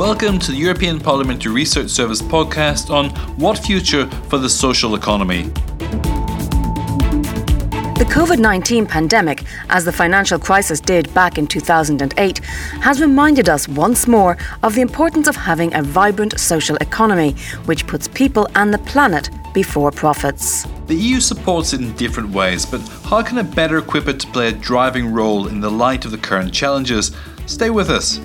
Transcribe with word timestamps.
Welcome 0.00 0.38
to 0.38 0.52
the 0.52 0.56
European 0.56 0.98
Parliamentary 0.98 1.52
Research 1.52 1.90
Service 1.90 2.22
podcast 2.22 2.88
on 2.88 3.10
What 3.36 3.58
Future 3.58 4.06
for 4.30 4.38
the 4.38 4.48
Social 4.48 4.94
Economy. 4.94 5.42
The 7.98 8.06
COVID 8.08 8.38
19 8.38 8.86
pandemic, 8.86 9.44
as 9.68 9.84
the 9.84 9.92
financial 9.92 10.38
crisis 10.38 10.80
did 10.80 11.12
back 11.12 11.36
in 11.36 11.46
2008, 11.46 12.38
has 12.38 13.02
reminded 13.02 13.50
us 13.50 13.68
once 13.68 14.08
more 14.08 14.38
of 14.62 14.74
the 14.74 14.80
importance 14.80 15.28
of 15.28 15.36
having 15.36 15.74
a 15.74 15.82
vibrant 15.82 16.40
social 16.40 16.76
economy, 16.76 17.32
which 17.66 17.86
puts 17.86 18.08
people 18.08 18.48
and 18.54 18.72
the 18.72 18.78
planet 18.78 19.28
before 19.52 19.90
profits. 19.90 20.66
The 20.86 20.94
EU 20.94 21.20
supports 21.20 21.74
it 21.74 21.82
in 21.82 21.92
different 21.96 22.30
ways, 22.30 22.64
but 22.64 22.80
how 23.04 23.22
can 23.22 23.36
it 23.36 23.54
better 23.54 23.76
equip 23.76 24.08
it 24.08 24.18
to 24.20 24.26
play 24.28 24.48
a 24.48 24.52
driving 24.52 25.12
role 25.12 25.46
in 25.46 25.60
the 25.60 25.70
light 25.70 26.06
of 26.06 26.10
the 26.10 26.16
current 26.16 26.54
challenges? 26.54 27.14
Stay 27.44 27.68
with 27.68 27.90
us. 27.90 28.18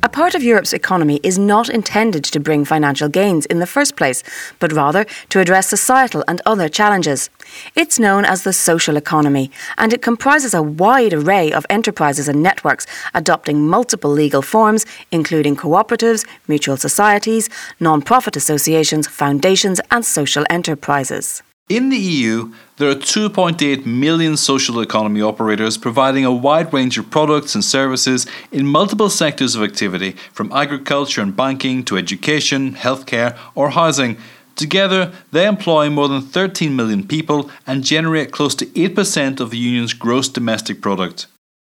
A 0.00 0.08
part 0.08 0.36
of 0.36 0.44
Europe's 0.44 0.72
economy 0.72 1.18
is 1.24 1.40
not 1.40 1.68
intended 1.68 2.22
to 2.22 2.38
bring 2.38 2.64
financial 2.64 3.08
gains 3.08 3.46
in 3.46 3.58
the 3.58 3.66
first 3.66 3.96
place, 3.96 4.22
but 4.60 4.72
rather 4.72 5.04
to 5.30 5.40
address 5.40 5.68
societal 5.68 6.22
and 6.28 6.40
other 6.46 6.68
challenges. 6.68 7.30
It's 7.74 7.98
known 7.98 8.24
as 8.24 8.44
the 8.44 8.52
social 8.52 8.96
economy, 8.96 9.50
and 9.76 9.92
it 9.92 10.00
comprises 10.00 10.54
a 10.54 10.62
wide 10.62 11.12
array 11.12 11.52
of 11.52 11.66
enterprises 11.68 12.28
and 12.28 12.40
networks 12.40 12.86
adopting 13.12 13.66
multiple 13.66 14.12
legal 14.12 14.40
forms, 14.40 14.86
including 15.10 15.56
cooperatives, 15.56 16.24
mutual 16.46 16.76
societies, 16.76 17.50
non 17.80 18.00
profit 18.00 18.36
associations, 18.36 19.08
foundations, 19.08 19.80
and 19.90 20.04
social 20.04 20.44
enterprises. 20.48 21.42
In 21.68 21.90
the 21.90 21.98
EU, 21.98 22.54
there 22.78 22.88
are 22.88 22.94
2.8 22.94 23.84
million 23.84 24.38
social 24.38 24.80
economy 24.80 25.20
operators 25.20 25.76
providing 25.76 26.24
a 26.24 26.32
wide 26.32 26.72
range 26.72 26.96
of 26.96 27.10
products 27.10 27.54
and 27.54 27.62
services 27.62 28.26
in 28.50 28.66
multiple 28.66 29.10
sectors 29.10 29.54
of 29.54 29.62
activity, 29.62 30.12
from 30.32 30.50
agriculture 30.52 31.20
and 31.20 31.36
banking 31.36 31.84
to 31.84 31.98
education, 31.98 32.72
healthcare, 32.72 33.36
or 33.54 33.70
housing. 33.70 34.16
Together, 34.56 35.12
they 35.30 35.46
employ 35.46 35.90
more 35.90 36.08
than 36.08 36.22
13 36.22 36.74
million 36.74 37.06
people 37.06 37.50
and 37.66 37.84
generate 37.84 38.32
close 38.32 38.54
to 38.54 38.64
8% 38.64 39.38
of 39.38 39.50
the 39.50 39.58
Union's 39.58 39.92
gross 39.92 40.30
domestic 40.30 40.80
product. 40.80 41.26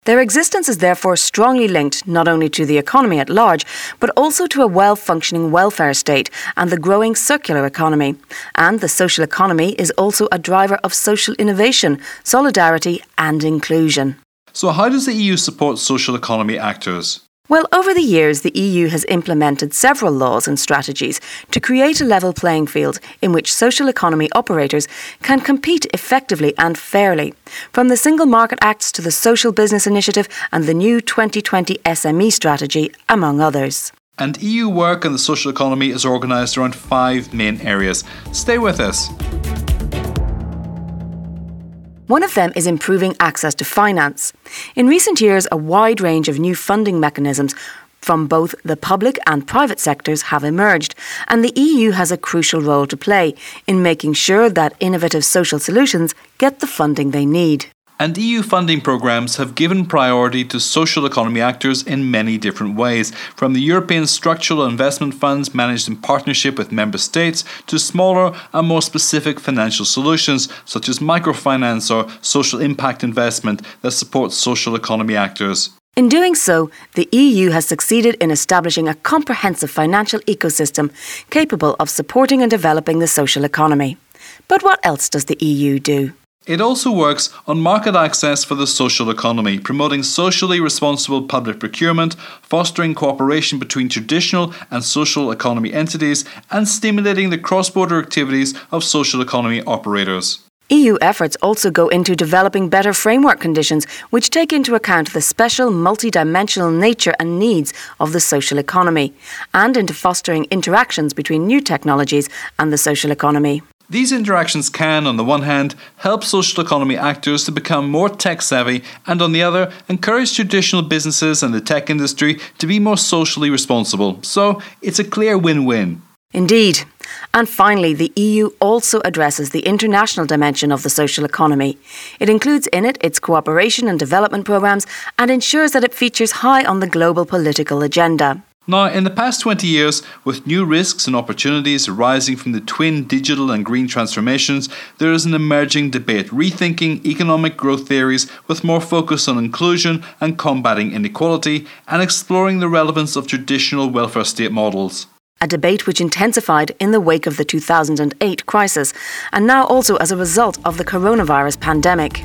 Their 0.05 0.19
existence 0.19 0.67
is 0.67 0.79
therefore 0.79 1.15
strongly 1.15 1.67
linked 1.67 2.07
not 2.07 2.27
only 2.27 2.49
to 2.49 2.65
the 2.65 2.79
economy 2.79 3.19
at 3.19 3.29
large, 3.29 3.67
but 3.99 4.09
also 4.17 4.47
to 4.47 4.63
a 4.63 4.67
well 4.67 4.95
functioning 4.95 5.51
welfare 5.51 5.93
state 5.93 6.31
and 6.57 6.71
the 6.71 6.79
growing 6.79 7.15
circular 7.15 7.67
economy. 7.67 8.15
And 8.55 8.79
the 8.79 8.89
social 8.89 9.23
economy 9.23 9.73
is 9.73 9.91
also 9.99 10.27
a 10.31 10.39
driver 10.39 10.79
of 10.83 10.91
social 10.91 11.35
innovation, 11.35 11.99
solidarity, 12.23 13.03
and 13.19 13.43
inclusion. 13.43 14.15
So, 14.53 14.71
how 14.71 14.89
does 14.89 15.05
the 15.05 15.13
EU 15.13 15.37
support 15.37 15.77
social 15.77 16.15
economy 16.15 16.57
actors? 16.57 17.21
Well, 17.51 17.67
over 17.73 17.93
the 17.93 17.99
years, 17.99 18.43
the 18.43 18.57
EU 18.57 18.87
has 18.87 19.03
implemented 19.09 19.73
several 19.73 20.13
laws 20.13 20.47
and 20.47 20.57
strategies 20.57 21.19
to 21.51 21.59
create 21.59 21.99
a 21.99 22.05
level 22.05 22.31
playing 22.31 22.67
field 22.67 23.01
in 23.21 23.33
which 23.33 23.53
social 23.53 23.89
economy 23.89 24.29
operators 24.31 24.87
can 25.21 25.41
compete 25.41 25.85
effectively 25.93 26.53
and 26.57 26.77
fairly. 26.77 27.33
From 27.73 27.89
the 27.89 27.97
Single 27.97 28.25
Market 28.25 28.59
Acts 28.61 28.89
to 28.93 29.01
the 29.01 29.11
Social 29.11 29.51
Business 29.51 29.85
Initiative 29.85 30.29
and 30.53 30.63
the 30.63 30.73
new 30.73 31.01
2020 31.01 31.75
SME 31.83 32.31
strategy, 32.31 32.89
among 33.09 33.41
others. 33.41 33.91
And 34.17 34.41
EU 34.41 34.69
work 34.69 35.03
in 35.03 35.11
the 35.11 35.19
social 35.19 35.51
economy 35.51 35.89
is 35.89 36.05
organised 36.05 36.57
around 36.57 36.73
five 36.73 37.33
main 37.33 37.59
areas. 37.59 38.05
Stay 38.31 38.59
with 38.59 38.79
us. 38.79 39.09
One 42.07 42.23
of 42.23 42.33
them 42.33 42.51
is 42.55 42.67
improving 42.67 43.15
access 43.19 43.55
to 43.55 43.65
finance. 43.65 44.33
In 44.75 44.87
recent 44.87 45.21
years, 45.21 45.47
a 45.51 45.57
wide 45.57 46.01
range 46.01 46.27
of 46.27 46.39
new 46.39 46.55
funding 46.55 46.99
mechanisms 46.99 47.55
from 48.01 48.27
both 48.27 48.55
the 48.63 48.75
public 48.75 49.17
and 49.27 49.47
private 49.47 49.79
sectors 49.79 50.23
have 50.23 50.43
emerged, 50.43 50.95
and 51.27 51.43
the 51.43 51.53
EU 51.55 51.91
has 51.91 52.11
a 52.11 52.17
crucial 52.17 52.61
role 52.61 52.87
to 52.87 52.97
play 52.97 53.35
in 53.67 53.83
making 53.83 54.13
sure 54.13 54.49
that 54.49 54.75
innovative 54.79 55.23
social 55.23 55.59
solutions 55.59 56.15
get 56.37 56.59
the 56.59 56.67
funding 56.67 57.11
they 57.11 57.25
need 57.25 57.67
and 58.01 58.17
EU 58.17 58.41
funding 58.41 58.81
programmes 58.81 59.35
have 59.35 59.53
given 59.53 59.85
priority 59.85 60.43
to 60.43 60.59
social 60.59 61.05
economy 61.05 61.39
actors 61.39 61.83
in 61.83 62.09
many 62.09 62.35
different 62.35 62.75
ways, 62.75 63.11
from 63.35 63.53
the 63.53 63.61
European 63.61 64.07
structural 64.07 64.65
investment 64.65 65.13
funds 65.13 65.53
managed 65.53 65.87
in 65.87 65.95
partnership 65.95 66.57
with 66.57 66.71
member 66.71 66.97
states 66.97 67.43
to 67.67 67.77
smaller 67.77 68.35
and 68.53 68.67
more 68.67 68.81
specific 68.81 69.39
financial 69.39 69.85
solutions 69.85 70.49
such 70.65 70.89
as 70.89 70.97
microfinance 70.97 71.93
or 71.95 72.09
social 72.23 72.59
impact 72.59 73.03
investment 73.03 73.61
that 73.83 73.91
supports 73.91 74.35
social 74.35 74.73
economy 74.73 75.15
actors. 75.15 75.69
In 75.95 76.09
doing 76.09 76.33
so, 76.33 76.71
the 76.95 77.07
EU 77.11 77.51
has 77.51 77.67
succeeded 77.67 78.15
in 78.15 78.31
establishing 78.31 78.87
a 78.87 78.95
comprehensive 78.95 79.69
financial 79.69 80.21
ecosystem 80.21 80.89
capable 81.29 81.75
of 81.79 81.87
supporting 81.87 82.41
and 82.41 82.49
developing 82.49 82.97
the 82.97 83.07
social 83.07 83.43
economy. 83.43 83.97
But 84.47 84.63
what 84.63 84.79
else 84.83 85.07
does 85.07 85.25
the 85.25 85.37
EU 85.45 85.77
do? 85.77 86.13
It 86.47 86.59
also 86.59 86.91
works 86.91 87.31
on 87.45 87.61
market 87.61 87.95
access 87.95 88.43
for 88.43 88.55
the 88.55 88.65
social 88.65 89.11
economy, 89.11 89.59
promoting 89.59 90.01
socially 90.01 90.59
responsible 90.59 91.21
public 91.27 91.59
procurement, 91.59 92.15
fostering 92.41 92.95
cooperation 92.95 93.59
between 93.59 93.89
traditional 93.89 94.51
and 94.71 94.83
social 94.83 95.31
economy 95.31 95.71
entities, 95.71 96.25
and 96.49 96.67
stimulating 96.67 97.29
the 97.29 97.37
cross 97.37 97.69
border 97.69 97.99
activities 97.99 98.55
of 98.71 98.83
social 98.83 99.21
economy 99.21 99.61
operators. 99.67 100.39
EU 100.69 100.97
efforts 100.99 101.37
also 101.43 101.69
go 101.69 101.89
into 101.89 102.15
developing 102.15 102.69
better 102.69 102.93
framework 102.93 103.39
conditions 103.39 103.85
which 104.09 104.31
take 104.31 104.51
into 104.51 104.73
account 104.73 105.13
the 105.13 105.21
special 105.21 105.69
multidimensional 105.69 106.75
nature 106.75 107.13
and 107.19 107.37
needs 107.37 107.71
of 107.99 108.13
the 108.13 108.19
social 108.19 108.57
economy, 108.57 109.13
and 109.53 109.77
into 109.77 109.93
fostering 109.93 110.45
interactions 110.45 111.13
between 111.13 111.45
new 111.45 111.61
technologies 111.61 112.29
and 112.57 112.73
the 112.73 112.79
social 112.79 113.11
economy. 113.11 113.61
These 113.91 114.13
interactions 114.13 114.69
can, 114.69 115.05
on 115.05 115.17
the 115.17 115.23
one 115.25 115.41
hand, 115.41 115.75
help 115.97 116.23
social 116.23 116.63
economy 116.63 116.95
actors 116.95 117.43
to 117.43 117.51
become 117.51 117.89
more 117.89 118.07
tech 118.07 118.41
savvy, 118.41 118.83
and 119.05 119.21
on 119.21 119.33
the 119.33 119.43
other, 119.43 119.69
encourage 119.89 120.33
traditional 120.33 120.81
businesses 120.81 121.43
and 121.43 121.53
the 121.53 121.59
tech 121.59 121.89
industry 121.89 122.39
to 122.59 122.67
be 122.67 122.79
more 122.79 122.95
socially 122.95 123.49
responsible. 123.49 124.23
So 124.23 124.61
it's 124.81 124.99
a 124.99 125.03
clear 125.03 125.37
win 125.37 125.65
win. 125.65 126.01
Indeed. 126.31 126.83
And 127.33 127.49
finally, 127.49 127.93
the 127.93 128.13
EU 128.15 128.51
also 128.61 129.01
addresses 129.01 129.49
the 129.49 129.65
international 129.65 130.25
dimension 130.25 130.71
of 130.71 130.83
the 130.83 130.89
social 130.89 131.25
economy. 131.25 131.77
It 132.21 132.29
includes 132.29 132.67
in 132.67 132.85
it 132.85 132.97
its 133.01 133.19
cooperation 133.19 133.89
and 133.89 133.99
development 133.99 134.45
programmes 134.45 134.87
and 135.19 135.29
ensures 135.29 135.73
that 135.73 135.83
it 135.83 135.93
features 135.93 136.31
high 136.31 136.63
on 136.63 136.79
the 136.79 136.87
global 136.87 137.25
political 137.25 137.81
agenda. 137.81 138.41
Now, 138.71 138.85
in 138.85 139.03
the 139.03 139.09
past 139.09 139.41
20 139.41 139.67
years, 139.67 140.01
with 140.23 140.47
new 140.47 140.63
risks 140.63 141.05
and 141.05 141.13
opportunities 141.13 141.89
arising 141.89 142.37
from 142.37 142.53
the 142.53 142.61
twin 142.61 143.05
digital 143.05 143.51
and 143.51 143.65
green 143.65 143.85
transformations, 143.85 144.69
there 144.97 145.11
is 145.11 145.25
an 145.25 145.33
emerging 145.33 145.89
debate 145.89 146.27
rethinking 146.27 147.05
economic 147.05 147.57
growth 147.57 147.89
theories 147.89 148.31
with 148.47 148.63
more 148.63 148.79
focus 148.79 149.27
on 149.27 149.37
inclusion 149.37 150.05
and 150.21 150.37
combating 150.37 150.93
inequality 150.93 151.67
and 151.89 152.01
exploring 152.01 152.61
the 152.61 152.69
relevance 152.69 153.17
of 153.17 153.27
traditional 153.27 153.89
welfare 153.89 154.23
state 154.23 154.53
models. 154.53 155.07
A 155.41 155.47
debate 155.47 155.85
which 155.85 155.99
intensified 155.99 156.73
in 156.79 156.91
the 156.91 157.01
wake 157.01 157.27
of 157.27 157.35
the 157.35 157.43
2008 157.43 158.45
crisis, 158.45 158.93
and 159.33 159.45
now 159.45 159.65
also 159.65 159.97
as 159.97 160.13
a 160.13 160.17
result 160.17 160.57
of 160.63 160.77
the 160.77 160.85
coronavirus 160.85 161.59
pandemic. 161.59 162.23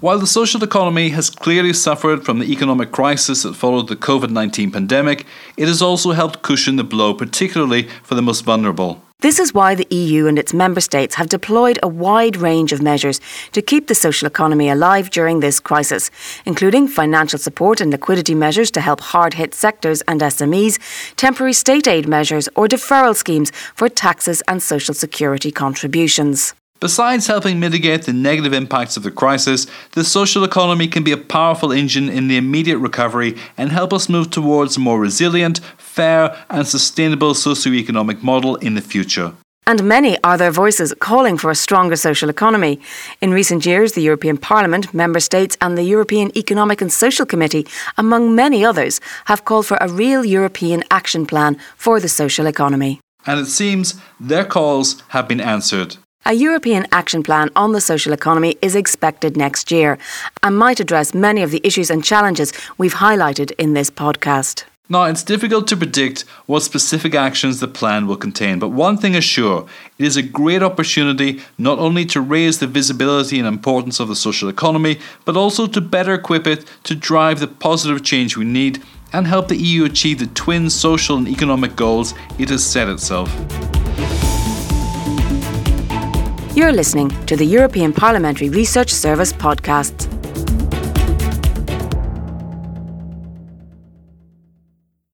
While 0.00 0.18
the 0.18 0.26
social 0.26 0.64
economy 0.64 1.10
has 1.10 1.28
clearly 1.28 1.74
suffered 1.74 2.24
from 2.24 2.38
the 2.38 2.50
economic 2.50 2.90
crisis 2.90 3.42
that 3.42 3.54
followed 3.54 3.88
the 3.88 3.96
COVID 3.96 4.30
19 4.30 4.70
pandemic, 4.70 5.26
it 5.58 5.68
has 5.68 5.82
also 5.82 6.12
helped 6.12 6.40
cushion 6.40 6.76
the 6.76 6.84
blow, 6.84 7.12
particularly 7.12 7.82
for 8.02 8.14
the 8.14 8.22
most 8.22 8.40
vulnerable. 8.40 9.02
This 9.20 9.38
is 9.38 9.52
why 9.52 9.74
the 9.74 9.86
EU 9.94 10.26
and 10.26 10.38
its 10.38 10.54
member 10.54 10.80
states 10.80 11.16
have 11.16 11.28
deployed 11.28 11.78
a 11.82 11.88
wide 11.88 12.38
range 12.38 12.72
of 12.72 12.80
measures 12.80 13.20
to 13.52 13.60
keep 13.60 13.88
the 13.88 13.94
social 13.94 14.26
economy 14.26 14.70
alive 14.70 15.10
during 15.10 15.40
this 15.40 15.60
crisis, 15.60 16.10
including 16.46 16.88
financial 16.88 17.38
support 17.38 17.82
and 17.82 17.90
liquidity 17.92 18.34
measures 18.34 18.70
to 18.70 18.80
help 18.80 19.02
hard 19.02 19.34
hit 19.34 19.52
sectors 19.52 20.00
and 20.08 20.22
SMEs, 20.22 20.78
temporary 21.16 21.52
state 21.52 21.86
aid 21.86 22.08
measures, 22.08 22.48
or 22.56 22.66
deferral 22.66 23.14
schemes 23.14 23.52
for 23.74 23.90
taxes 23.90 24.42
and 24.48 24.62
social 24.62 24.94
security 24.94 25.52
contributions. 25.52 26.54
Besides 26.80 27.26
helping 27.26 27.60
mitigate 27.60 28.04
the 28.04 28.14
negative 28.14 28.54
impacts 28.54 28.96
of 28.96 29.02
the 29.02 29.10
crisis, 29.10 29.66
the 29.92 30.02
social 30.02 30.44
economy 30.44 30.88
can 30.88 31.04
be 31.04 31.12
a 31.12 31.18
powerful 31.18 31.72
engine 31.72 32.08
in 32.08 32.28
the 32.28 32.38
immediate 32.38 32.78
recovery 32.78 33.36
and 33.58 33.70
help 33.70 33.92
us 33.92 34.08
move 34.08 34.30
towards 34.30 34.78
a 34.78 34.80
more 34.80 34.98
resilient, 34.98 35.60
fair, 35.76 36.34
and 36.48 36.66
sustainable 36.66 37.34
socio-economic 37.34 38.22
model 38.22 38.56
in 38.56 38.76
the 38.76 38.80
future. 38.80 39.34
And 39.66 39.84
many 39.84 40.16
are 40.24 40.38
their 40.38 40.50
voices 40.50 40.94
calling 41.00 41.36
for 41.36 41.50
a 41.50 41.54
stronger 41.54 41.96
social 41.96 42.30
economy. 42.30 42.80
In 43.20 43.30
recent 43.30 43.66
years, 43.66 43.92
the 43.92 44.00
European 44.00 44.38
Parliament, 44.38 44.94
Member 44.94 45.20
States, 45.20 45.58
and 45.60 45.76
the 45.76 45.82
European 45.82 46.32
Economic 46.34 46.80
and 46.80 46.90
Social 46.90 47.26
Committee, 47.26 47.66
among 47.98 48.34
many 48.34 48.64
others, 48.64 49.02
have 49.26 49.44
called 49.44 49.66
for 49.66 49.76
a 49.82 49.88
real 49.88 50.24
European 50.24 50.82
action 50.90 51.26
plan 51.26 51.58
for 51.76 52.00
the 52.00 52.08
social 52.08 52.46
economy. 52.46 53.00
And 53.26 53.38
it 53.38 53.46
seems 53.46 54.00
their 54.18 54.46
calls 54.46 55.02
have 55.08 55.28
been 55.28 55.42
answered. 55.42 55.98
A 56.26 56.34
European 56.34 56.86
action 56.92 57.22
plan 57.22 57.48
on 57.56 57.72
the 57.72 57.80
social 57.80 58.12
economy 58.12 58.58
is 58.60 58.76
expected 58.76 59.38
next 59.38 59.70
year 59.70 59.96
and 60.42 60.56
might 60.56 60.78
address 60.78 61.14
many 61.14 61.42
of 61.42 61.50
the 61.50 61.62
issues 61.64 61.90
and 61.90 62.04
challenges 62.04 62.52
we've 62.76 62.94
highlighted 62.94 63.52
in 63.52 63.72
this 63.72 63.90
podcast. 63.90 64.64
Now, 64.90 65.04
it's 65.04 65.22
difficult 65.22 65.66
to 65.68 65.78
predict 65.78 66.22
what 66.44 66.62
specific 66.62 67.14
actions 67.14 67.58
the 67.58 67.68
plan 67.68 68.06
will 68.06 68.18
contain, 68.18 68.58
but 68.58 68.68
one 68.68 68.98
thing 68.98 69.14
is 69.14 69.24
sure 69.24 69.66
it 69.98 70.04
is 70.04 70.18
a 70.18 70.22
great 70.22 70.62
opportunity 70.62 71.40
not 71.56 71.78
only 71.78 72.04
to 72.06 72.20
raise 72.20 72.58
the 72.58 72.66
visibility 72.66 73.38
and 73.38 73.48
importance 73.48 73.98
of 73.98 74.08
the 74.08 74.16
social 74.16 74.50
economy, 74.50 74.98
but 75.24 75.38
also 75.38 75.66
to 75.66 75.80
better 75.80 76.12
equip 76.12 76.46
it 76.46 76.66
to 76.84 76.94
drive 76.94 77.40
the 77.40 77.48
positive 77.48 78.02
change 78.02 78.36
we 78.36 78.44
need 78.44 78.82
and 79.14 79.26
help 79.26 79.48
the 79.48 79.56
EU 79.56 79.86
achieve 79.86 80.18
the 80.18 80.26
twin 80.26 80.68
social 80.68 81.16
and 81.16 81.28
economic 81.28 81.76
goals 81.76 82.12
it 82.38 82.50
has 82.50 82.62
set 82.62 82.88
itself. 82.88 83.30
You're 86.52 86.72
listening 86.72 87.10
to 87.26 87.36
the 87.36 87.46
European 87.46 87.92
Parliamentary 87.92 88.48
Research 88.48 88.92
Service 88.92 89.32
podcast. 89.32 90.19